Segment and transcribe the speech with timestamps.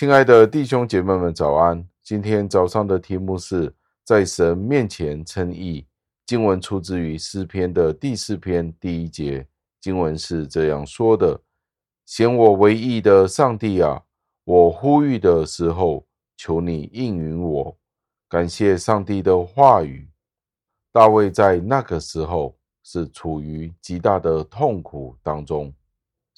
[0.00, 1.86] 亲爱的弟兄姐妹们，早安！
[2.02, 3.70] 今天早上的题目是
[4.02, 5.86] 在神面前称义。
[6.24, 9.46] 经文出自于诗篇的第四篇第一节，
[9.78, 11.38] 经文是这样说的
[12.06, 14.02] ：“显我为义的上帝啊，
[14.44, 17.76] 我呼吁的时候，求你应允我。”
[18.26, 20.08] 感谢上帝的话语。
[20.90, 25.70] 大卫在那个时候是处于极大的痛苦当中，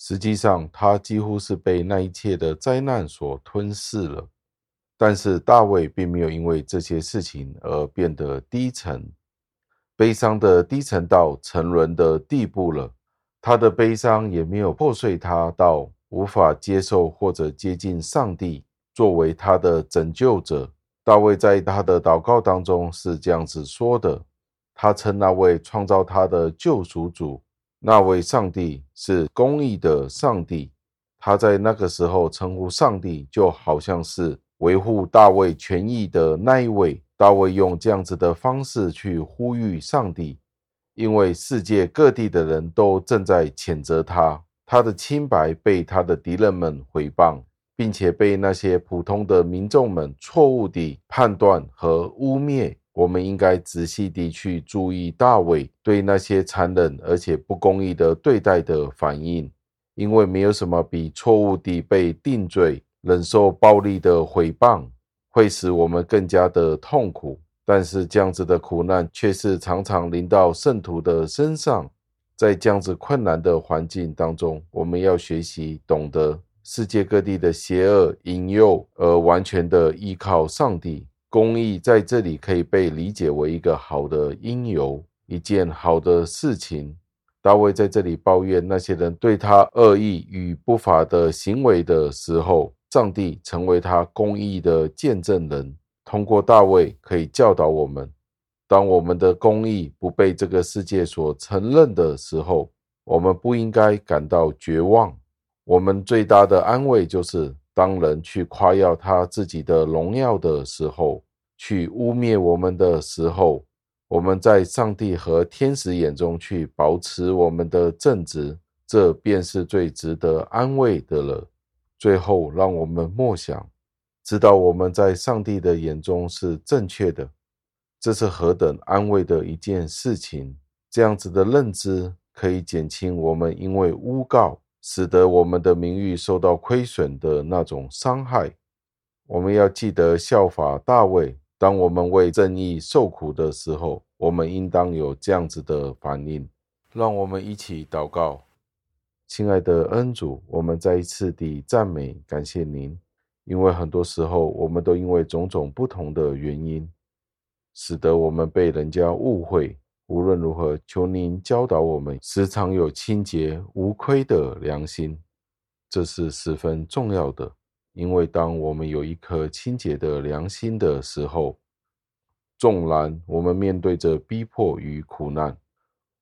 [0.05, 4.29] 实际上他几乎是被那一切的灾难所吞噬了。
[4.99, 9.09] 但是大卫并没有因为这些事情而变得低沉。
[9.95, 12.93] 悲伤的低沉到沉沦的地步了，
[13.41, 20.69] 他的悲伤也没有破碎他到无法接受或者接近上帝作为他的拯救者。
[21.05, 24.21] 大卫在他的祷告当中是这样子说的：
[24.75, 27.41] 他称那位创造他的救赎主，
[27.85, 30.71] 那位上帝是公义的上帝。
[31.19, 37.03] 他在那个时候称呼上帝，就好像是维护大卫权益的那一位。
[37.17, 40.39] 大卫用这样子的方式去呼吁上帝，
[40.95, 47.43] 因为世界各地的人都正在谴责他，他的清白被他的敌人们毁谤，
[47.77, 52.77] 并且被那些普通的民众们错误地判断和污蔑。
[52.93, 59.51] 我们应该仔细地去注意大卫对那些残忍而且不公义的对待的反应，
[59.95, 64.87] 因为没有什么比错误地被定罪、忍受暴力的毁谤。
[65.35, 71.91] 会使我们更加的痛苦，但是这样子的苦难却是常常临到圣徒的身上。
[72.37, 81.07] 在这样子困难的环境当中，我们要学习懂得世界各地的邪恶引诱，而完全的依靠上帝。
[81.33, 86.95] 公义在这里可以被理解为一个好的因由，一件好的事情。
[87.41, 92.75] 大卫在这里抱怨那些人对他恶意与不法的行为的时候。
[92.91, 98.07] 上帝成为他公义的见证人，通过大卫可以教导我们：
[98.69, 102.71] 当我们的公义不被这个世界所承认的时候，
[103.05, 105.11] 我们不应该感到绝望。
[105.65, 111.23] 我们最大的安慰就是，当人去夸耀他自己的荣耀的时候，
[111.57, 113.65] 去污蔑我们的时候，
[114.09, 121.49] 我们在上帝和天使眼中去保持我们的正直，这便是最值得安慰的了。
[121.99, 123.67] 最后，让我们默想，
[124.25, 127.29] 知道我们在上帝的眼中是正确的，
[128.01, 130.57] 这是何等安慰的一件事情！
[130.91, 138.53] 这样子的认知可以减轻我们因为诬告使得我们的名誉受到亏损的那种伤害。
[139.27, 146.47] 我们要记得效法大卫，当我们为正义受苦的时候，我们应当有这样子的反应。
[146.93, 148.43] 让我们一起祷告。
[149.29, 152.99] 亲爱的恩主，我们再一次地赞美感谢您，
[153.45, 156.87] 因为很多时候我们都因为种种不同的原因，
[157.73, 159.79] 使得我们被人家误会。
[160.13, 165.19] 无论如何，求您教导我们时常有清洁无亏的良心，
[165.89, 167.51] 这是十分重要的。
[167.95, 171.59] 因为当我们有一颗清洁的良心的时候，
[172.59, 175.57] 纵然我们面对着逼迫与苦难，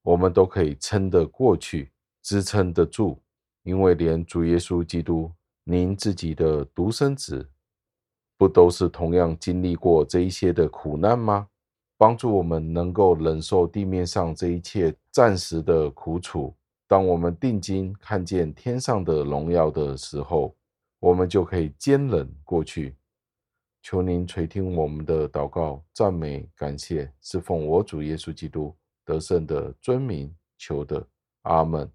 [0.02, 1.90] 我们都可以撑得过去。
[2.22, 3.18] 支撑得住，
[3.64, 5.32] 因为连主耶稣基督，
[5.64, 7.48] 您自己的独生子，
[8.36, 11.48] 不都是同样经历过这一些的苦难吗？
[12.00, 16.54] 帮助我们能够忍受地面上这一切暂时的苦楚。
[16.88, 20.56] 当我们定睛看见天上的荣耀的时候，
[20.98, 22.96] 我们就可以坚忍过去。
[23.82, 28.74] 求您垂听我们的祷告、赞美、感谢，是奉我主耶稣基督
[29.04, 31.06] 得胜的尊名求的。
[31.42, 31.86] 阿门。